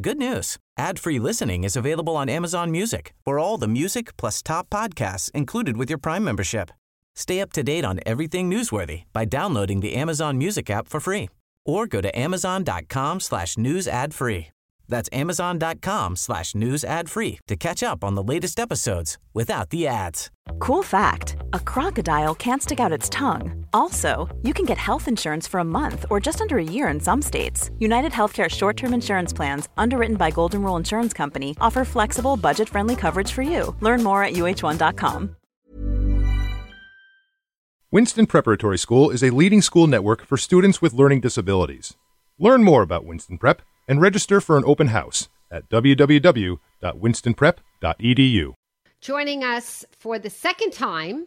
Good 0.00 0.18
news. 0.18 0.58
Ad-free 0.76 1.20
listening 1.20 1.62
is 1.62 1.76
available 1.76 2.16
on 2.16 2.28
Amazon 2.28 2.70
Music. 2.72 3.12
For 3.24 3.38
all 3.38 3.58
the 3.58 3.68
music 3.68 4.16
plus 4.16 4.42
top 4.42 4.68
podcasts 4.68 5.30
included 5.30 5.76
with 5.76 5.88
your 5.88 5.98
Prime 5.98 6.24
membership. 6.24 6.70
Stay 7.14 7.40
up 7.40 7.52
to 7.52 7.62
date 7.62 7.84
on 7.84 8.00
everything 8.04 8.50
newsworthy 8.50 9.04
by 9.12 9.24
downloading 9.24 9.80
the 9.80 9.94
Amazon 9.94 10.36
Music 10.36 10.68
app 10.68 10.88
for 10.88 10.98
free 11.00 11.28
or 11.64 11.86
go 11.86 12.00
to 12.00 12.18
amazon.com 12.18 13.20
slash 13.20 13.56
news 13.56 13.86
ad 13.86 14.12
free. 14.12 14.48
That's 14.88 15.08
amazon.com 15.12 16.16
slash 16.16 16.54
news 16.54 16.84
ad 16.84 17.08
free 17.08 17.38
to 17.46 17.56
catch 17.56 17.82
up 17.82 18.04
on 18.04 18.14
the 18.14 18.22
latest 18.22 18.58
episodes 18.58 19.18
without 19.32 19.70
the 19.70 19.86
ads. 19.86 20.30
Cool 20.58 20.82
fact 20.82 21.36
a 21.52 21.60
crocodile 21.60 22.34
can't 22.34 22.62
stick 22.62 22.80
out 22.80 22.92
its 22.92 23.08
tongue. 23.08 23.66
Also, 23.72 24.28
you 24.42 24.52
can 24.52 24.64
get 24.64 24.78
health 24.78 25.08
insurance 25.08 25.46
for 25.46 25.60
a 25.60 25.64
month 25.64 26.04
or 26.10 26.20
just 26.20 26.40
under 26.40 26.58
a 26.58 26.64
year 26.64 26.88
in 26.88 27.00
some 27.00 27.22
states. 27.22 27.70
United 27.78 28.12
Healthcare 28.12 28.50
short 28.50 28.76
term 28.76 28.94
insurance 28.94 29.32
plans, 29.32 29.68
underwritten 29.76 30.16
by 30.16 30.30
Golden 30.30 30.62
Rule 30.62 30.76
Insurance 30.76 31.12
Company, 31.12 31.56
offer 31.60 31.84
flexible, 31.84 32.36
budget 32.36 32.68
friendly 32.68 32.96
coverage 32.96 33.32
for 33.32 33.42
you. 33.42 33.74
Learn 33.80 34.02
more 34.02 34.22
at 34.22 34.34
uh1.com. 34.34 35.36
Winston 37.90 38.26
Preparatory 38.26 38.76
School 38.76 39.10
is 39.10 39.22
a 39.22 39.30
leading 39.30 39.62
school 39.62 39.86
network 39.86 40.26
for 40.26 40.36
students 40.36 40.82
with 40.82 40.92
learning 40.92 41.20
disabilities. 41.20 41.94
Learn 42.40 42.64
more 42.64 42.82
about 42.82 43.04
Winston 43.04 43.38
Prep 43.38 43.62
and 43.86 44.00
register 44.00 44.40
for 44.40 44.56
an 44.56 44.64
open 44.66 44.88
house 44.88 45.28
at 45.50 45.68
www.winstonprep.edu. 45.68 48.54
Joining 49.00 49.44
us 49.44 49.84
for 49.98 50.18
the 50.18 50.30
second 50.30 50.72
time. 50.72 51.26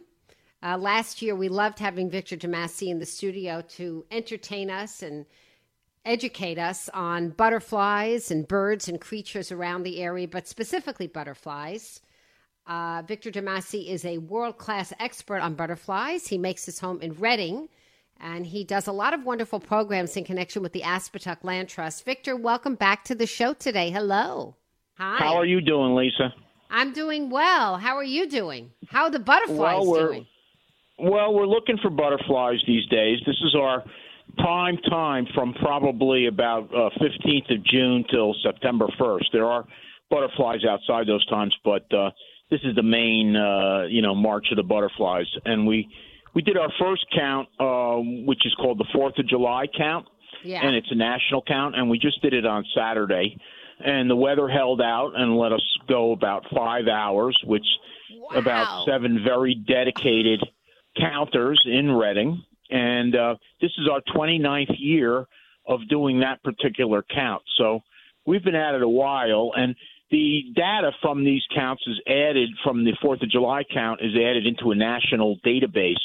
Uh, 0.60 0.76
last 0.76 1.22
year, 1.22 1.36
we 1.36 1.48
loved 1.48 1.78
having 1.78 2.10
Victor 2.10 2.36
DeMasi 2.36 2.88
in 2.88 2.98
the 2.98 3.06
studio 3.06 3.62
to 3.76 4.04
entertain 4.10 4.70
us 4.70 5.02
and 5.02 5.24
educate 6.04 6.58
us 6.58 6.88
on 6.94 7.30
butterflies 7.30 8.30
and 8.30 8.48
birds 8.48 8.88
and 8.88 9.00
creatures 9.00 9.52
around 9.52 9.84
the 9.84 10.00
area, 10.00 10.26
but 10.26 10.48
specifically 10.48 11.06
butterflies. 11.06 12.00
Uh, 12.66 13.02
Victor 13.06 13.30
DeMasi 13.30 13.88
is 13.88 14.04
a 14.04 14.18
world 14.18 14.58
class 14.58 14.92
expert 14.98 15.38
on 15.38 15.54
butterflies. 15.54 16.26
He 16.26 16.38
makes 16.38 16.66
his 16.66 16.80
home 16.80 17.00
in 17.00 17.14
Redding, 17.14 17.68
and 18.20 18.46
he 18.46 18.64
does 18.64 18.86
a 18.86 18.92
lot 18.92 19.14
of 19.14 19.24
wonderful 19.24 19.60
programs 19.60 20.16
in 20.16 20.24
connection 20.24 20.62
with 20.62 20.72
the 20.72 20.82
Aspetuck 20.82 21.44
Land 21.44 21.68
Trust. 21.68 22.04
Victor, 22.04 22.36
welcome 22.36 22.74
back 22.74 23.04
to 23.04 23.14
the 23.14 23.26
show 23.26 23.54
today. 23.54 23.90
Hello. 23.90 24.56
Hi. 24.96 25.18
How 25.18 25.36
are 25.36 25.44
you 25.44 25.60
doing, 25.60 25.94
Lisa? 25.94 26.34
I'm 26.70 26.92
doing 26.92 27.30
well. 27.30 27.78
How 27.78 27.96
are 27.96 28.04
you 28.04 28.28
doing? 28.28 28.70
How 28.88 29.04
are 29.04 29.10
the 29.10 29.20
butterflies 29.20 29.86
well, 29.86 30.08
doing? 30.08 30.26
Well, 30.98 31.32
we're 31.32 31.46
looking 31.46 31.78
for 31.80 31.90
butterflies 31.90 32.58
these 32.66 32.86
days. 32.86 33.20
This 33.24 33.36
is 33.44 33.54
our 33.54 33.84
prime 34.36 34.76
time 34.90 35.26
from 35.34 35.54
probably 35.54 36.26
about 36.26 36.64
uh, 36.74 36.90
15th 37.00 37.54
of 37.54 37.64
June 37.64 38.04
till 38.10 38.34
September 38.42 38.86
1st. 39.00 39.24
There 39.32 39.46
are 39.46 39.64
butterflies 40.10 40.64
outside 40.68 41.06
those 41.06 41.24
times, 41.26 41.54
but 41.64 41.92
uh, 41.94 42.10
this 42.50 42.60
is 42.64 42.74
the 42.74 42.82
main 42.82 43.36
uh, 43.36 43.84
you 43.88 44.02
know 44.02 44.14
March 44.14 44.46
of 44.50 44.56
the 44.56 44.62
Butterflies, 44.62 45.26
and 45.44 45.66
we 45.66 45.88
we 46.38 46.42
did 46.42 46.56
our 46.56 46.70
first 46.78 47.04
count, 47.12 47.48
uh, 47.58 47.96
which 48.24 48.46
is 48.46 48.54
called 48.60 48.78
the 48.78 48.86
Fourth 48.94 49.18
of 49.18 49.26
July 49.26 49.66
count, 49.76 50.06
Yeah. 50.44 50.64
and 50.64 50.76
it's 50.76 50.86
a 50.92 50.94
national 50.94 51.42
count, 51.42 51.74
and 51.74 51.90
we 51.90 51.98
just 51.98 52.22
did 52.22 52.32
it 52.32 52.46
on 52.46 52.64
Saturday, 52.76 53.36
and 53.80 54.08
the 54.08 54.14
weather 54.14 54.46
held 54.46 54.80
out 54.80 55.14
and 55.16 55.36
let 55.36 55.52
us 55.52 55.76
go 55.88 56.12
about 56.12 56.48
five 56.54 56.86
hours, 56.86 57.36
which 57.42 57.66
Wow. 58.12 58.38
about 58.38 58.84
seven 58.84 59.18
very 59.24 59.56
dedicated 59.56 60.40
counters 60.96 61.60
in 61.66 61.90
Redding, 61.90 62.40
and 62.70 63.16
uh, 63.16 63.34
this 63.60 63.72
is 63.76 63.88
our 63.88 64.00
29th 64.02 64.78
year 64.78 65.26
of 65.66 65.88
doing 65.88 66.20
that 66.20 66.40
particular 66.44 67.02
count. 67.02 67.42
So 67.56 67.82
we've 68.26 68.44
been 68.44 68.54
at 68.54 68.76
it 68.76 68.82
a 68.82 68.88
while, 68.88 69.54
and 69.56 69.74
the 70.10 70.52
data 70.54 70.92
from 71.02 71.24
these 71.24 71.44
counts 71.52 71.84
is 71.88 72.00
added 72.06 72.50
from 72.62 72.84
the 72.84 72.92
Fourth 73.02 73.22
of 73.22 73.28
July 73.28 73.64
count 73.64 74.00
is 74.02 74.14
added 74.14 74.46
into 74.46 74.70
a 74.70 74.76
national 74.76 75.38
database 75.38 75.96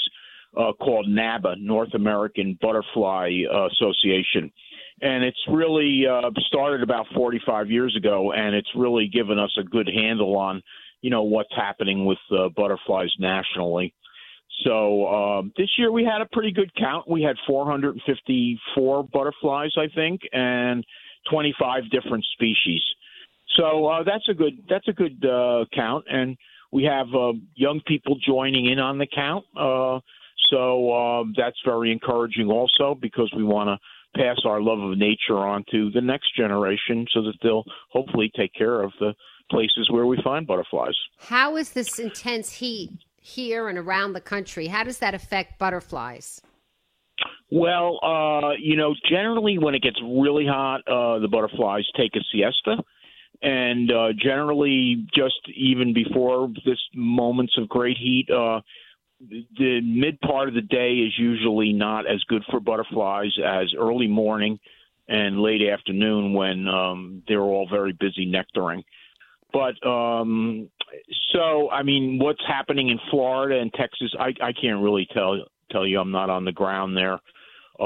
uh, 0.58 0.74
called 0.74 1.08
NABA, 1.08 1.56
North 1.60 1.94
American 1.94 2.58
Butterfly 2.62 3.44
uh, 3.52 3.68
Association. 3.68 4.52
And 5.02 5.24
it's 5.24 5.40
really 5.50 6.04
uh, 6.10 6.30
started 6.48 6.84
about 6.84 7.08
45 7.16 7.70
years 7.70 7.96
ago, 7.98 8.32
and 8.32 8.56
it's 8.56 8.70
really 8.76 9.08
given 9.08 9.40
us 9.40 9.52
a 9.60 9.64
good 9.64 9.88
handle 9.88 10.38
on, 10.38 10.62
you 11.02 11.10
know, 11.10 11.24
what's 11.24 11.54
happening 11.56 12.06
with 12.06 12.20
uh, 12.32 12.50
butterflies 12.56 13.12
nationally. 13.20 13.94
So 14.64 15.08
um, 15.08 15.52
this 15.58 15.70
year 15.78 15.92
we 15.92 16.04
had 16.04 16.22
a 16.22 16.28
pretty 16.32 16.52
good 16.52 16.72
count. 16.76 17.10
We 17.10 17.24
had 17.24 17.36
454 17.48 19.04
butterflies, 19.12 19.72
I 19.78 19.88
think, 19.94 20.22
and 20.32 20.86
25 21.30 21.90
different 21.90 22.24
species. 22.34 22.82
So 23.58 23.88
uh, 23.88 24.04
that's 24.04 24.28
a 24.30 24.34
good 24.34 24.64
that's 24.70 24.88
a 24.88 24.94
good 24.94 25.24
uh, 25.26 25.66
count, 25.74 26.06
and 26.10 26.38
we 26.72 26.86
have 26.86 27.08
uh, 27.14 27.34
young 27.56 27.82
people 27.86 28.18
joining 28.26 28.66
in 28.66 28.80
on 28.80 28.98
the 28.98 29.06
count. 29.06 29.46
Uh, 29.56 30.00
so 30.54 30.94
um, 30.94 31.34
that's 31.36 31.58
very 31.66 31.92
encouraging, 31.92 32.48
also 32.50 32.88
because 33.08 33.32
we 33.36 33.44
want 33.44 33.68
to 33.70 33.78
pass 34.22 34.40
our 34.46 34.62
love 34.62 34.80
of 34.80 34.98
nature 34.98 35.38
on 35.38 35.64
to 35.72 35.90
the 35.92 36.02
next 36.02 36.36
generation, 36.38 37.08
so 37.14 37.24
that 37.24 37.34
they'll 37.42 37.66
hopefully 37.90 38.32
take 38.36 38.54
care 38.54 38.82
of 38.82 38.92
the 39.00 39.14
places 39.50 39.90
where 39.90 40.06
we 40.06 40.18
find 40.24 40.46
butterflies. 40.46 40.98
How 41.20 41.58
is 41.58 41.72
this 41.72 42.00
intense 42.00 42.50
heat 42.52 42.92
here 43.20 43.68
and 43.70 43.78
around 43.78 44.14
the 44.14 44.22
country? 44.22 44.68
How 44.68 44.84
does 44.84 45.00
that 45.00 45.14
affect 45.14 45.58
butterflies? 45.58 46.42
Well, 47.52 48.00
uh, 48.04 48.52
you 48.60 48.76
know, 48.76 48.94
generally 49.10 49.58
when 49.58 49.76
it 49.76 49.82
gets 49.82 50.00
really 50.02 50.46
hot, 50.46 50.82
uh, 50.88 51.20
the 51.20 51.28
butterflies 51.28 51.86
take 51.98 52.12
a 52.16 52.24
siesta. 52.32 52.84
And 53.42 53.92
uh, 53.92 54.10
generally, 54.18 55.06
just 55.14 55.42
even 55.56 55.94
before 55.94 56.50
this 56.66 56.80
moments 56.96 57.54
of 57.58 57.68
great 57.68 57.98
heat, 57.98 58.28
uh, 58.32 58.62
the 59.30 59.82
mid 59.82 60.20
part 60.22 60.48
of 60.48 60.54
the 60.54 60.62
day 60.62 60.96
is 60.96 61.14
usually 61.18 61.74
not 61.74 62.06
as 62.08 62.24
good 62.28 62.44
for 62.50 62.60
butterflies 62.60 63.32
as 63.44 63.74
early 63.78 64.08
morning 64.08 64.60
and 65.08 65.40
late 65.40 65.62
afternoon 65.68 66.34
when 66.34 66.68
um, 66.68 67.24
they're 67.28 67.42
all 67.42 67.68
very 67.70 67.94
busy 67.94 68.32
nectaring. 68.32 68.84
But 69.52 69.86
um, 69.88 70.70
so, 71.34 71.70
I 71.70 71.84
mean, 71.84 72.20
what's 72.20 72.42
happening 72.48 72.90
in 72.90 73.00
Florida 73.12 73.60
and 73.60 73.72
Texas, 73.74 74.14
I, 74.20 74.34
I 74.42 74.54
can't 74.54 74.82
really 74.82 75.08
tell 75.14 75.46
tell 75.72 75.86
you. 75.86 76.00
I'm 76.00 76.12
not 76.12 76.30
on 76.30 76.46
the 76.46 76.52
ground 76.52 76.98
there, 76.98 77.20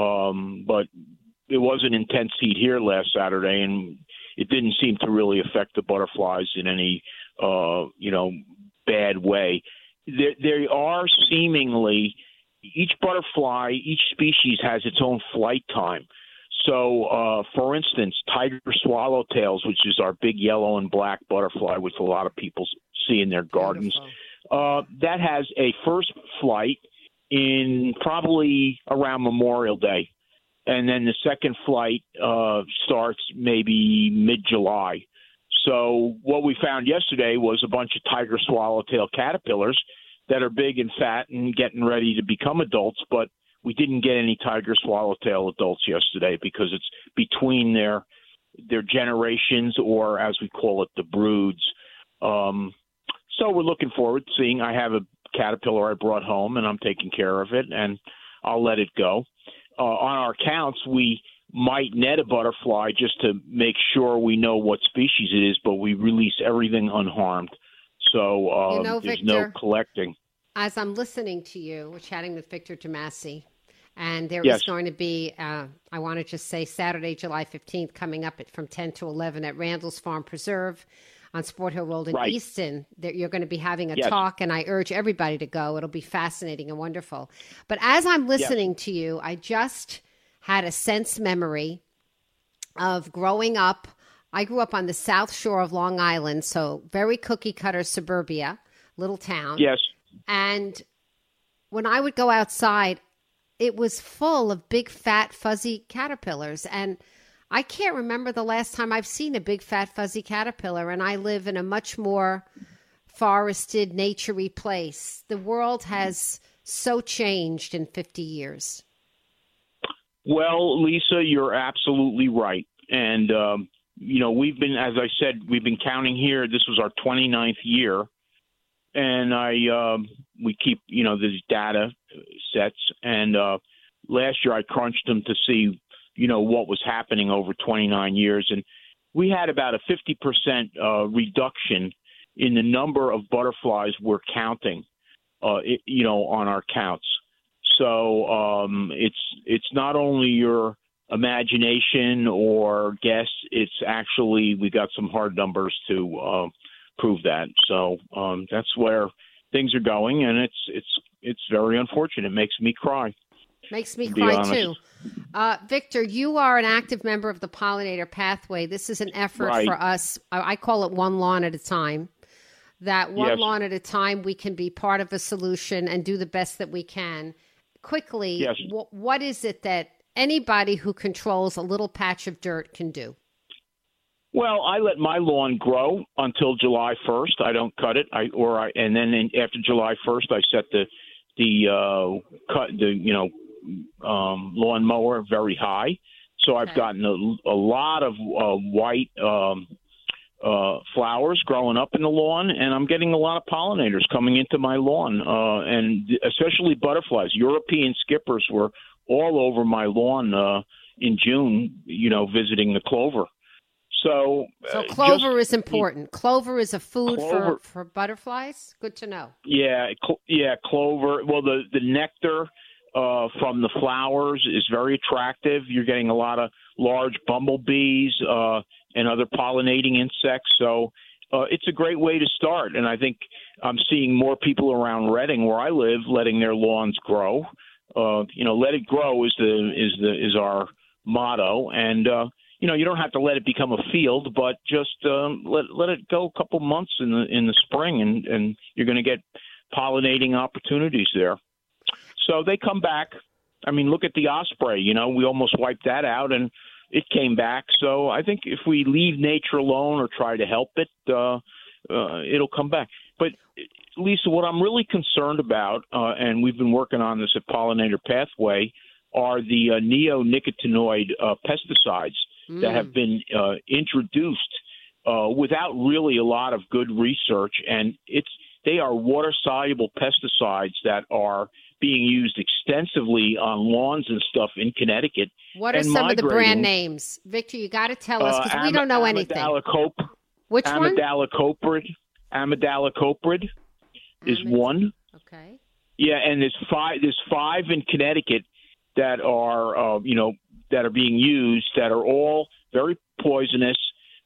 um, 0.00 0.64
but 0.66 0.86
it 1.48 1.58
was 1.58 1.82
an 1.84 1.94
intense 1.94 2.32
heat 2.40 2.56
here 2.58 2.80
last 2.80 3.08
Saturday, 3.14 3.62
and 3.62 3.98
it 4.36 4.48
didn't 4.48 4.74
seem 4.80 4.96
to 5.00 5.10
really 5.10 5.40
affect 5.40 5.74
the 5.74 5.82
butterflies 5.82 6.50
in 6.56 6.66
any, 6.66 7.02
uh, 7.42 7.84
you 7.98 8.10
know, 8.10 8.32
bad 8.86 9.18
way. 9.18 9.62
There, 10.16 10.34
there 10.40 10.72
are 10.72 11.04
seemingly 11.30 12.14
each 12.62 12.92
butterfly, 13.00 13.72
each 13.72 14.00
species 14.10 14.58
has 14.62 14.82
its 14.84 14.98
own 15.02 15.20
flight 15.32 15.64
time. 15.72 16.06
So, 16.66 17.04
uh, 17.04 17.42
for 17.54 17.76
instance, 17.76 18.14
tiger 18.34 18.60
swallowtails, 18.84 19.66
which 19.66 19.78
is 19.86 19.98
our 20.02 20.14
big 20.14 20.38
yellow 20.38 20.78
and 20.78 20.90
black 20.90 21.20
butterfly, 21.28 21.76
which 21.76 21.94
a 22.00 22.02
lot 22.02 22.26
of 22.26 22.34
people 22.36 22.66
see 23.08 23.20
in 23.20 23.30
their 23.30 23.44
gardens, 23.44 23.96
uh, 24.50 24.82
that 25.00 25.20
has 25.20 25.46
a 25.56 25.74
first 25.84 26.12
flight 26.40 26.78
in 27.30 27.94
probably 28.00 28.80
around 28.90 29.22
Memorial 29.22 29.76
Day, 29.76 30.10
and 30.66 30.88
then 30.88 31.04
the 31.04 31.14
second 31.22 31.56
flight 31.64 32.02
uh, 32.22 32.62
starts 32.84 33.20
maybe 33.36 34.10
mid 34.12 34.44
July. 34.48 35.04
So, 35.64 36.16
what 36.22 36.42
we 36.42 36.56
found 36.62 36.86
yesterday 36.86 37.36
was 37.36 37.62
a 37.64 37.68
bunch 37.68 37.92
of 37.96 38.02
tiger 38.10 38.38
swallowtail 38.46 39.08
caterpillars 39.14 39.80
that 40.28 40.42
are 40.42 40.50
big 40.50 40.78
and 40.78 40.90
fat 40.98 41.28
and 41.30 41.54
getting 41.54 41.84
ready 41.84 42.14
to 42.16 42.22
become 42.24 42.60
adults, 42.60 43.00
but 43.10 43.28
we 43.64 43.74
didn't 43.74 44.02
get 44.02 44.12
any 44.12 44.36
tiger 44.42 44.74
swallowtail 44.82 45.48
adults 45.48 45.82
yesterday 45.86 46.38
because 46.40 46.72
it's 46.72 46.88
between 47.16 47.74
their 47.74 48.04
their 48.68 48.82
generations 48.82 49.76
or 49.82 50.18
as 50.18 50.36
we 50.40 50.48
call 50.48 50.82
it 50.82 50.88
the 50.96 51.02
broods. 51.02 51.62
Um 52.22 52.72
so 53.38 53.50
we're 53.50 53.62
looking 53.62 53.90
forward 53.94 54.26
to 54.26 54.32
seeing. 54.36 54.60
I 54.60 54.72
have 54.72 54.92
a 54.92 55.00
caterpillar 55.36 55.90
i 55.90 55.94
brought 55.94 56.22
home 56.22 56.56
and 56.56 56.66
i'm 56.66 56.78
taking 56.78 57.10
care 57.14 57.42
of 57.42 57.52
it 57.52 57.66
and 57.70 57.98
i'll 58.42 58.64
let 58.64 58.78
it 58.78 58.88
go. 58.96 59.24
Uh, 59.78 59.82
on 59.82 60.18
our 60.18 60.34
counts 60.44 60.80
we 60.86 61.20
might 61.52 61.94
net 61.94 62.18
a 62.18 62.24
butterfly 62.24 62.90
just 62.96 63.20
to 63.20 63.34
make 63.48 63.76
sure 63.94 64.18
we 64.18 64.36
know 64.36 64.56
what 64.56 64.80
species 64.82 65.30
it 65.32 65.50
is, 65.50 65.58
but 65.64 65.74
we 65.74 65.94
release 65.94 66.34
everything 66.44 66.90
unharmed. 66.92 67.50
So 68.12 68.50
um, 68.52 68.78
You 68.78 68.82
know, 68.82 69.00
there's 69.00 69.22
no 69.22 69.46
collecting. 69.58 70.14
As 70.56 70.76
I'm 70.76 70.94
listening 70.94 71.42
to 71.44 71.58
you, 71.58 71.90
we're 71.92 72.00
chatting 72.00 72.34
with 72.34 72.50
Victor 72.50 72.76
DeMasi, 72.76 73.44
and 73.96 74.28
there 74.28 74.42
is 74.42 74.46
Yes. 74.46 74.62
going 74.62 74.86
to 74.86 74.90
be, 74.90 75.32
uh, 75.38 75.66
I 75.92 75.98
want 76.00 76.18
to 76.18 76.24
just 76.24 76.48
say, 76.48 76.64
Saturday, 76.64 77.14
July 77.14 77.44
15th, 77.44 77.94
coming 77.94 78.24
up 78.24 78.40
at, 78.40 78.50
from 78.50 78.66
10 78.66 78.92
to 78.92 79.06
11 79.06 79.44
at 79.44 79.56
Randall's 79.56 79.98
Farm 80.00 80.24
Preserve 80.24 80.84
on 81.34 81.44
Sport 81.44 81.74
Hill 81.74 81.84
Road 81.86 82.08
in 82.08 82.16
Right. 82.16 82.32
Easton. 82.32 82.86
That 82.98 83.14
you're 83.14 83.28
going 83.28 83.42
to 83.42 83.46
be 83.46 83.58
having 83.58 83.92
a 83.92 83.96
Yes. 83.96 84.08
talk, 84.08 84.40
and 84.40 84.52
I 84.52 84.64
urge 84.66 84.90
everybody 84.90 85.38
to 85.38 85.46
go. 85.46 85.76
It'll 85.76 85.88
be 85.88 86.00
fascinating 86.00 86.70
and 86.70 86.78
wonderful. 86.78 87.30
But 87.68 87.78
as 87.80 88.04
I'm 88.06 88.26
listening 88.26 88.74
to 88.76 88.90
you, 88.90 89.20
I 89.22 89.36
just 89.36 90.00
had 90.40 90.64
a 90.64 90.72
sense 90.72 91.20
memory 91.20 91.82
of 92.76 93.12
growing 93.12 93.56
up. 93.56 93.86
I 94.32 94.44
grew 94.44 94.60
up 94.60 94.74
on 94.74 94.86
the 94.86 94.94
south 94.94 95.32
shore 95.32 95.60
of 95.60 95.72
Long 95.72 96.00
Island, 96.00 96.44
so 96.44 96.82
very 96.90 97.16
cookie 97.16 97.52
cutter 97.52 97.82
suburbia, 97.82 98.58
little 98.96 99.16
town. 99.16 99.58
Yes. 99.58 99.78
And 100.26 100.80
when 101.70 101.86
I 101.86 102.00
would 102.00 102.14
go 102.14 102.30
outside, 102.30 103.00
it 103.58 103.76
was 103.76 104.00
full 104.00 104.52
of 104.52 104.68
big, 104.68 104.88
fat, 104.88 105.32
fuzzy 105.32 105.84
caterpillars. 105.88 106.66
And 106.66 106.98
I 107.50 107.62
can't 107.62 107.96
remember 107.96 108.30
the 108.30 108.44
last 108.44 108.74
time 108.74 108.92
I've 108.92 109.06
seen 109.06 109.34
a 109.34 109.40
big, 109.40 109.62
fat, 109.62 109.88
fuzzy 109.88 110.22
caterpillar. 110.22 110.90
And 110.90 111.02
I 111.02 111.16
live 111.16 111.48
in 111.48 111.56
a 111.56 111.62
much 111.62 111.98
more 111.98 112.44
forested, 113.06 113.92
naturey 113.92 114.54
place. 114.54 115.24
The 115.28 115.38
world 115.38 115.84
has 115.84 116.40
so 116.62 117.00
changed 117.00 117.74
in 117.74 117.86
50 117.86 118.22
years. 118.22 118.82
Well, 120.24 120.82
Lisa, 120.82 121.22
you're 121.24 121.54
absolutely 121.54 122.28
right. 122.28 122.66
And, 122.90 123.32
um, 123.32 123.68
you 124.00 124.20
know, 124.20 124.30
we've 124.30 124.58
been, 124.58 124.76
as 124.76 124.94
I 124.96 125.08
said, 125.20 125.40
we've 125.48 125.64
been 125.64 125.78
counting 125.82 126.16
here. 126.16 126.46
This 126.46 126.64
was 126.68 126.78
our 126.78 126.90
29th 127.04 127.56
year. 127.62 128.04
And 128.94 129.34
I, 129.34 129.54
um, 129.68 130.08
we 130.42 130.56
keep, 130.62 130.80
you 130.86 131.04
know, 131.04 131.18
these 131.18 131.40
data 131.48 131.90
sets. 132.54 132.78
And 133.02 133.36
uh, 133.36 133.58
last 134.08 134.38
year 134.44 134.54
I 134.54 134.62
crunched 134.62 135.06
them 135.06 135.22
to 135.26 135.34
see, 135.46 135.80
you 136.14 136.28
know, 136.28 136.40
what 136.40 136.68
was 136.68 136.80
happening 136.84 137.30
over 137.30 137.52
29 137.64 138.16
years. 138.16 138.46
And 138.50 138.64
we 139.14 139.28
had 139.30 139.48
about 139.48 139.74
a 139.74 139.80
50% 139.90 140.70
uh, 140.82 141.06
reduction 141.08 141.92
in 142.36 142.54
the 142.54 142.62
number 142.62 143.10
of 143.10 143.28
butterflies 143.30 143.92
we're 144.00 144.20
counting, 144.32 144.84
uh, 145.42 145.56
it, 145.56 145.80
you 145.86 146.04
know, 146.04 146.26
on 146.26 146.48
our 146.48 146.62
counts. 146.72 147.06
So 147.78 148.26
um, 148.26 148.90
it's 148.92 149.16
it's 149.44 149.68
not 149.72 149.94
only 149.94 150.28
your 150.28 150.76
imagination 151.10 152.26
or 152.26 152.96
guess; 153.02 153.28
it's 153.50 153.72
actually 153.86 154.54
we 154.54 154.70
got 154.70 154.88
some 154.94 155.08
hard 155.08 155.36
numbers 155.36 155.74
to 155.88 156.18
uh, 156.18 156.46
prove 156.98 157.22
that. 157.24 157.48
So 157.66 157.98
um, 158.16 158.46
that's 158.50 158.76
where 158.76 159.08
things 159.52 159.74
are 159.74 159.80
going, 159.80 160.24
and 160.24 160.38
it's 160.38 160.56
it's 160.68 160.98
it's 161.22 161.40
very 161.50 161.78
unfortunate. 161.78 162.28
It 162.28 162.34
makes 162.34 162.54
me 162.60 162.74
cry. 162.76 163.14
Makes 163.70 163.96
me 163.98 164.08
To 164.08 164.14
cry 164.14 164.54
too. 164.54 164.74
Uh, 165.34 165.58
Victor, 165.68 166.02
you 166.02 166.38
are 166.38 166.56
an 166.56 166.64
active 166.64 167.04
member 167.04 167.28
of 167.28 167.40
the 167.40 167.48
pollinator 167.48 168.10
pathway. 168.10 168.64
This 168.66 168.88
is 168.88 169.00
an 169.02 169.10
effort 169.14 169.48
Right. 169.48 169.66
for 169.66 169.80
us. 169.80 170.18
I 170.32 170.52
I 170.52 170.56
call 170.56 170.84
it 170.84 170.92
one 170.92 171.18
lawn 171.18 171.44
at 171.44 171.54
a 171.54 171.58
time. 171.58 172.08
That 172.80 173.12
one 173.12 173.28
Yes. 173.28 173.38
lawn 173.38 173.62
at 173.62 173.72
a 173.72 173.80
time, 173.80 174.22
we 174.22 174.34
can 174.34 174.54
be 174.54 174.70
part 174.70 175.00
of 175.00 175.12
a 175.12 175.18
solution 175.18 175.88
and 175.88 176.04
do 176.04 176.16
the 176.16 176.26
best 176.26 176.58
that 176.58 176.70
we 176.70 176.82
can. 176.82 177.34
Quickly, 177.82 178.36
Yes. 178.40 178.56
wh- 178.70 178.92
what 178.92 179.20
is 179.20 179.44
it 179.44 179.62
that 179.62 179.90
anybody 180.18 180.74
who 180.74 180.92
controls 180.92 181.56
a 181.56 181.62
little 181.62 181.88
patch 181.88 182.26
of 182.26 182.40
dirt 182.40 182.74
can 182.74 182.90
do? 182.90 183.16
Well, 184.34 184.60
I 184.62 184.78
let 184.78 184.98
my 184.98 185.16
lawn 185.18 185.56
grow 185.58 186.04
until 186.18 186.54
July 186.56 186.94
1st. 187.08 187.40
I 187.40 187.52
don't 187.52 187.74
cut 187.76 187.96
it. 187.96 188.06
I 188.12 188.28
or 188.34 188.60
I 188.60 188.70
and 188.74 188.94
then 188.94 189.14
in, 189.14 189.30
after 189.40 189.58
July 189.64 189.94
1st, 190.06 190.30
I 190.30 190.40
set 190.52 190.64
the 190.70 190.84
the 191.38 191.68
uh, 191.68 192.52
cut 192.52 192.70
the 192.78 192.86
you 192.86 193.14
know 193.14 194.06
um, 194.06 194.52
lawn 194.54 194.84
mower 194.84 195.24
very 195.28 195.56
high. 195.58 195.96
So 196.40 196.56
I've 196.56 196.68
Okay. 196.68 196.76
gotten 196.76 197.04
a, 197.04 197.48
a 197.50 197.56
lot 197.56 198.02
of 198.02 198.12
uh, 198.14 198.56
white 198.70 199.10
um, 199.22 199.66
uh, 200.44 200.78
flowers 200.94 201.42
growing 201.46 201.76
up 201.76 201.90
in 201.94 202.02
the 202.02 202.08
lawn, 202.08 202.50
and 202.50 202.72
I'm 202.74 202.86
getting 202.86 203.12
a 203.12 203.16
lot 203.16 203.38
of 203.38 203.42
pollinators 203.52 204.06
coming 204.12 204.36
into 204.36 204.58
my 204.58 204.76
lawn, 204.76 205.20
uh, 205.20 205.60
and 205.68 206.08
especially 206.24 206.74
butterflies. 206.74 207.30
European 207.34 207.94
skippers 208.00 208.46
were 208.52 208.70
all 209.08 209.38
over 209.40 209.64
my 209.64 209.86
lawn 209.86 210.34
uh, 210.34 210.62
in 210.98 211.16
June. 211.22 211.80
You 211.84 212.10
know, 212.10 212.26
visiting 212.26 212.74
the 212.74 212.80
clover. 212.86 213.24
So, 214.02 214.46
So 214.70 214.80
uh, 214.80 214.82
clover 214.84 215.38
just- 215.38 215.48
is 215.50 215.52
important. 215.54 216.12
Clover 216.12 216.58
is 216.58 216.72
a 216.72 216.78
food 216.80 217.18
Clover- 217.18 217.58
for, 217.58 217.58
for 217.58 217.84
butterflies. 217.84 218.74
Good 218.80 218.94
to 218.96 219.06
know. 219.08 219.30
Yeah, 219.44 219.88
cl- 220.06 220.20
yeah, 220.28 220.54
clover. 220.64 221.24
Well, 221.24 221.42
the 221.42 221.62
the 221.72 221.80
nectar 221.80 222.42
uh, 222.94 223.28
from 223.40 223.60
the 223.60 223.68
flowers 223.80 224.46
is 224.54 224.64
very 224.70 224.94
attractive. 224.94 225.62
You're 225.68 225.84
getting 225.84 226.10
a 226.10 226.14
lot 226.14 226.38
of 226.38 226.50
large 226.78 227.14
bumblebees 227.26 228.12
uh, 228.28 228.60
and 228.94 229.08
other 229.08 229.26
pollinating 229.34 229.96
insects. 229.98 230.50
So 230.58 230.92
uh, 231.32 231.42
it's 231.50 231.66
a 231.68 231.72
great 231.72 231.98
way 231.98 232.18
to 232.18 232.26
start. 232.36 232.76
And 232.76 232.86
I 232.88 232.96
think 232.96 233.18
I'm 233.62 233.76
seeing 233.90 234.14
more 234.14 234.36
people 234.36 234.72
around 234.72 235.10
Redding, 235.10 235.44
where 235.44 235.58
I 235.58 235.70
live, 235.70 236.00
letting 236.08 236.38
their 236.40 236.54
lawns 236.54 236.96
grow. 237.04 237.44
You 237.96 238.44
know, 238.44 238.56
let 238.56 238.74
it 238.74 238.86
grow 238.86 239.24
is 239.24 239.34
the 239.38 239.72
is 239.74 239.92
the 240.00 240.12
is 240.12 240.36
our 240.36 240.68
motto. 241.04 241.70
And 241.70 242.06
uh, 242.06 242.26
you 242.60 242.68
know, 242.68 242.74
you 242.74 242.84
don't 242.84 242.96
have 242.96 243.12
to 243.12 243.20
let 243.20 243.36
it 243.36 243.44
become 243.44 243.72
a 243.72 243.82
field, 243.92 244.34
but 244.34 244.56
just 244.66 245.04
um, 245.04 245.44
let 245.46 245.64
let 245.74 245.88
it 245.88 246.08
go 246.08 246.32
a 246.34 246.38
couple 246.38 246.60
months 246.60 246.92
in 247.00 247.10
the 247.10 247.24
in 247.30 247.46
the 247.46 247.54
spring, 247.64 248.02
and 248.02 248.26
and 248.26 248.56
you're 248.74 248.86
going 248.86 248.96
to 248.96 249.02
get 249.02 249.20
pollinating 249.76 250.34
opportunities 250.34 251.08
there. 251.14 251.36
So 252.26 252.42
they 252.44 252.56
come 252.56 252.80
back. 252.80 253.08
I 253.66 253.70
mean, 253.70 253.90
look 253.90 254.04
at 254.04 254.12
the 254.14 254.28
osprey. 254.28 254.80
You 254.80 254.94
know, 254.94 255.08
we 255.08 255.24
almost 255.24 255.58
wiped 255.58 255.84
that 255.84 256.04
out, 256.04 256.32
and 256.32 256.50
it 256.90 257.04
came 257.10 257.36
back. 257.36 257.64
So 257.80 258.08
I 258.08 258.22
think 258.22 258.40
if 258.44 258.60
we 258.66 258.84
leave 258.84 259.18
nature 259.18 259.56
alone 259.56 260.00
or 260.00 260.08
try 260.16 260.36
to 260.36 260.46
help 260.46 260.70
it, 260.76 260.88
uh, 261.08 261.36
uh, 261.90 262.22
it'll 262.22 262.48
come 262.48 262.70
back. 262.70 262.88
But 263.18 263.32
Lisa, 263.98 264.30
what 264.30 264.44
I'm 264.44 264.62
really 264.62 264.86
concerned 264.90 265.40
about, 265.40 265.82
uh, 265.92 266.12
and 266.18 266.42
we've 266.42 266.56
been 266.56 266.72
working 266.72 267.00
on 267.00 267.18
this 267.20 267.30
at 267.36 267.46
Pollinator 267.48 267.98
Pathway, 268.06 268.72
are 269.14 269.40
the 269.40 269.70
uh, 269.72 269.80
neonicotinoid 269.80 271.10
uh, 271.22 271.34
pesticides 271.46 272.14
that 272.62 272.72
have 272.74 272.94
been 272.94 273.20
uh, 273.36 273.52
introduced 273.68 274.40
uh, 275.06 275.28
without 275.28 275.72
really 275.72 276.16
a 276.18 276.24
lot 276.24 276.52
of 276.54 276.60
good 276.70 276.90
research, 276.90 277.52
and 277.68 277.94
it's 278.06 278.28
they 278.64 278.78
are 278.78 278.94
water 278.94 279.32
soluble 279.42 279.90
pesticides 279.98 280.72
that 280.84 281.04
are 281.10 281.48
being 281.80 282.02
used 282.02 282.38
extensively 282.38 283.36
on 283.40 283.58
lawns 283.70 284.06
and 284.08 284.22
stuff 284.30 284.50
in 284.56 284.72
Connecticut. 284.72 285.28
What 285.56 285.74
are 285.76 285.82
some 285.82 286.10
of 286.10 286.16
the 286.16 286.22
brand 286.22 286.60
names? 286.62 287.20
Victor, 287.24 287.56
you 287.56 287.68
got 287.68 287.88
to 287.88 287.96
tell 287.96 288.24
us 288.24 288.34
Uh, 288.36 288.42
because 288.44 288.62
we 288.62 288.68
am- 288.68 288.72
don't 288.74 288.88
know 288.88 289.04
anything. 289.04 289.36
Amidalacop- 289.36 290.08
Which 290.48 290.64
one? 290.66 290.96
Imidacloprid. 290.96 291.86
Imidacloprid 292.32 293.48
is 294.26 294.38
one. 294.44 294.92
Okay. 295.14 295.58
Yeah, 295.96 296.16
and 296.24 296.40
there's 296.40 296.56
five. 296.70 297.00
There's 297.02 297.20
five 297.30 297.64
in 297.70 297.82
Connecticut 297.82 298.42
that 298.96 299.20
are, 299.20 299.76
uh, 299.76 300.00
you 300.00 300.14
know, 300.14 300.32
that 300.70 300.84
are 300.84 300.90
being 300.90 301.14
used 301.18 301.68
that 301.76 301.90
are 301.90 302.04
all 302.04 302.48
very 302.72 302.98
poisonous, 303.20 303.76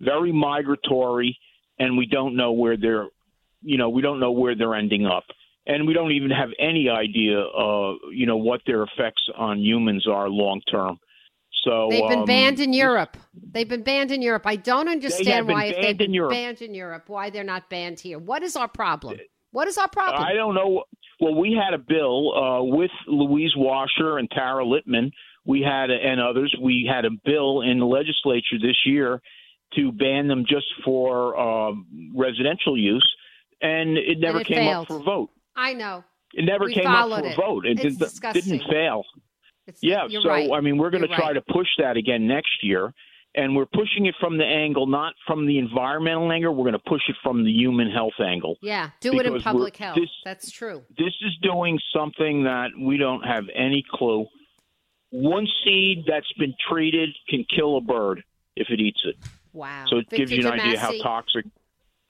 very 0.01 0.33
migratory, 0.33 1.39
and 1.79 1.97
we 1.97 2.07
don't 2.07 2.37
know 2.37 2.53
where 2.53 2.77
they're, 2.77 3.07
you 3.63 3.79
know, 3.79 3.89
we 3.89 4.03
don't 4.03 4.21
know 4.21 4.33
where 4.33 4.55
they're 4.55 4.75
ending 4.75 5.07
up, 5.07 5.25
and 5.67 5.87
we 5.87 5.95
don't 5.95 6.13
even 6.13 6.31
have 6.31 6.51
any 6.59 6.89
idea, 6.89 7.41
uh, 7.41 7.95
you 8.11 8.27
know, 8.27 8.37
what 8.37 8.61
their 8.67 8.83
effects 8.83 9.23
on 9.37 9.59
humans 9.59 10.07
are 10.07 10.29
long 10.29 10.61
term. 10.71 10.99
So 11.65 11.89
They've 11.91 12.09
been 12.09 12.21
um, 12.21 12.25
banned 12.25 12.59
in 12.59 12.73
Europe. 12.73 13.17
They've 13.35 13.69
been 13.69 13.85
banned 13.85 14.11
in 14.11 14.21
Europe. 14.21 14.43
I 14.47 14.57
don't 14.57 14.89
understand 14.89 15.47
why, 15.47 15.67
if 15.67 15.77
they've 15.81 15.97
been 15.97 16.15
in 16.15 16.29
banned 16.29 16.61
in 16.61 16.75
Europe, 16.75 17.09
why 17.09 17.31
they're 17.31 17.45
not 17.45 17.71
banned 17.71 18.01
here. 18.01 18.19
What 18.19 18.43
is 18.43 18.57
our 18.57 18.69
problem? 18.69 19.19
What 19.53 19.69
is 19.69 19.79
our 19.79 19.89
problem? 19.89 20.23
I 20.23 20.35
don't 20.35 20.55
know. 20.55 20.85
Well, 21.21 21.35
we 21.35 21.53
had 21.53 21.75
a 21.75 21.79
bill 21.79 22.35
uh, 22.35 22.63
with 22.65 22.91
Louise 23.07 23.53
Washer 23.57 24.19
and 24.19 24.29
Tara 24.31 24.65
Littman. 24.65 25.13
We 25.45 25.61
had 25.61 25.91
and 25.91 26.21
others. 26.21 26.55
We 26.61 26.89
had 26.93 27.05
a 27.05 27.11
bill 27.25 27.63
in 27.63 27.79
the 27.79 27.87
legislature 27.87 28.59
this 28.61 28.77
year 28.85 29.21
to 29.77 29.93
ban 29.93 30.29
them 30.29 30.45
just 30.49 30.67
for 30.85 31.39
um, 31.39 31.87
residential 32.15 32.77
use, 32.77 33.07
and 33.61 33.97
it 33.97 34.19
never 34.19 34.41
it 34.41 34.47
came 34.47 34.57
failed. 34.57 34.83
up 34.83 34.89
for 34.89 34.97
a 35.01 35.03
vote. 35.03 35.31
I 35.57 35.75
know. 35.75 36.05
It 36.35 36.45
never 36.45 36.65
We 36.65 36.75
came 36.75 36.87
up 36.87 37.09
for 37.09 37.27
a 37.27 37.31
it. 37.31 37.37
vote. 37.37 37.67
It 37.67 37.75
did, 37.75 37.99
didn't 37.99 38.63
fail. 38.71 39.05
It's, 39.67 39.83
Yeah, 39.83 40.07
so 40.23 40.29
right. 40.29 40.51
I 40.53 40.61
mean, 40.61 40.79
we're 40.79 40.91
going 40.91 41.03
to 41.03 41.09
try 41.09 41.29
right. 41.29 41.33
to 41.35 41.43
push 41.43 41.69
that 41.79 41.97
again 41.97 42.27
next 42.27 42.63
year, 42.63 42.93
and 43.35 43.57
we're 43.57 43.67
pushing 43.67 44.07
it 44.07 44.15
from 44.21 44.37
the 44.39 44.45
angle, 44.45 44.87
not 44.87 45.15
from 45.27 45.47
the 45.47 45.59
environmental 45.59 46.31
angle. 46.31 46.55
We're 46.55 46.71
going 46.71 46.81
to 46.83 46.89
push 46.91 47.03
it 47.09 47.17
from 47.23 47.45
the 47.45 47.51
human 47.51 47.91
health 47.91 48.21
angle. 48.21 48.57
Yeah, 48.61 48.91
do 49.01 49.19
it 49.19 49.27
in 49.27 49.41
public 49.41 49.77
health. 49.77 49.97
this- 49.97 50.11
That's 50.25 50.51
true. 50.51 50.83
this 50.99 51.15
is 51.23 51.37
doing 51.43 51.79
something 51.95 52.45
that 52.45 52.71
we 52.79 52.97
don't 52.97 53.23
have 53.23 53.45
any 53.55 53.85
clue 53.91 54.27
one 55.13 55.47
seed 55.63 56.05
that's 56.07 56.33
been 56.39 56.55
treated 56.71 57.11
can 57.29 57.45
kill 57.55 57.77
a 57.77 57.81
bird 57.81 58.25
if 58.57 58.69
it 58.71 58.81
eats 58.81 59.01
it. 59.05 59.17
Wow. 59.53 59.85
So 59.89 59.99
it 59.99 60.09
Victor 60.09 60.17
gives 60.17 60.33
you 60.33 60.51
an 60.51 60.59
idea 60.59 60.79
how 60.79 60.93
toxic. 61.03 61.45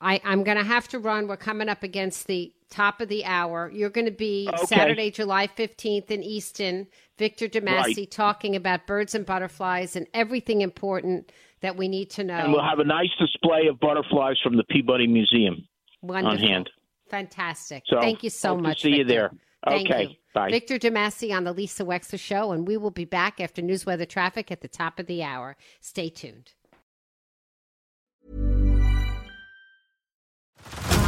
I, 0.01 0.21
I'm 0.25 0.45
going 0.45 0.57
to 0.57 0.65
have 0.65 0.87
to 0.89 0.99
run. 1.01 1.27
We're 1.27 1.37
coming 1.37 1.69
up 1.69 1.83
against 1.83 2.29
the 2.29 2.53
top 2.73 3.01
of 3.01 3.09
the 3.09 3.25
hour. 3.25 3.71
You're 3.73 3.91
going 3.91 4.07
to 4.07 4.11
be 4.11 4.49
Okay. 4.53 4.65
Saturday, 4.67 5.11
July 5.11 5.47
15th 5.47 6.11
in 6.11 6.23
Easton. 6.23 6.89
Victor 7.19 7.47
DeMasi 7.47 7.97
Right. 7.97 8.11
talking 8.11 8.57
about 8.57 8.87
birds 8.87 9.15
and 9.15 9.25
butterflies 9.25 9.95
and 9.95 10.07
everything 10.15 10.63
important 10.63 11.31
that 11.61 11.77
we 11.77 11.87
need 11.87 12.11
to 12.11 12.25
know. 12.25 12.35
And 12.39 12.53
we'll 12.53 12.65
have 12.65 12.81
a 12.81 12.85
nice 12.85 13.11
display 13.21 13.69
of 13.69 13.79
butterflies 13.79 14.37
from 14.43 14.57
the 14.57 14.65
Peabody 14.65 15.07
Museum 15.07 15.69
Wonderful. 16.01 16.39
on 16.39 16.51
hand. 16.51 16.71
Fantastic. 17.11 17.85
So 17.87 18.01
Thank 18.01 18.23
you 18.25 18.31
so 18.31 18.57
much. 18.57 18.83
see 18.83 18.97
you 18.97 19.05
there. 19.05 19.31
Thank 19.69 19.89
Okay, 19.91 20.03
you. 20.05 20.15
bye. 20.35 20.51
Victor 20.51 20.79
DeMasi 20.79 21.33
on 21.37 21.45
the 21.45 21.53
Lisa 21.53 21.85
Wexler 21.85 22.19
Show, 22.19 22.51
and 22.53 22.67
we 22.67 22.77
will 22.77 22.91
be 22.91 23.05
back 23.05 23.41
after 23.41 23.63
news 23.63 23.87
weather 23.87 24.07
traffic 24.07 24.51
at 24.51 24.61
the 24.63 24.67
top 24.67 24.99
of 24.99 25.07
the 25.07 25.23
hour. 25.23 25.57
Stay 25.81 26.09
tuned. 26.09 26.53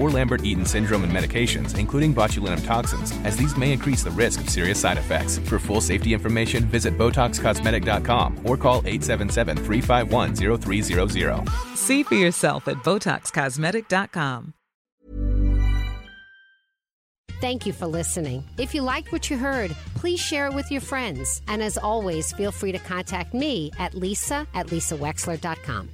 or 0.00 0.10
Lambert-Eaton 0.10 0.64
syndrome 0.64 1.04
and 1.04 1.12
medications, 1.12 1.78
including 1.78 2.14
botulinum 2.14 2.64
toxins, 2.64 3.12
as 3.24 3.36
these 3.36 3.56
may 3.56 3.72
increase 3.72 4.02
the 4.02 4.10
risk 4.10 4.40
of 4.40 4.48
serious 4.48 4.80
side 4.80 4.98
effects. 4.98 5.38
For 5.38 5.58
full 5.58 5.80
safety 5.80 6.14
information, 6.14 6.64
visit 6.64 6.96
BotoxCosmetic.com 6.96 8.40
or 8.44 8.56
call 8.56 8.82
877-351-0300. 8.82 11.76
See 11.76 12.02
for 12.02 12.14
yourself 12.14 12.68
at 12.68 12.76
BotoxCosmetic.com. 12.76 14.54
Thank 17.40 17.64
you 17.64 17.72
for 17.72 17.86
listening. 17.86 18.44
If 18.58 18.74
you 18.74 18.82
liked 18.82 19.12
what 19.12 19.30
you 19.30 19.38
heard, 19.38 19.70
please 19.94 20.20
share 20.20 20.46
it 20.46 20.52
with 20.52 20.70
your 20.70 20.82
friends. 20.82 21.40
And 21.48 21.62
as 21.62 21.78
always, 21.78 22.32
feel 22.32 22.52
free 22.52 22.72
to 22.72 22.78
contact 22.78 23.32
me 23.32 23.72
at 23.78 23.94
lisa 23.94 24.46
at 24.52 24.66
lisawexler.com. 24.66 25.88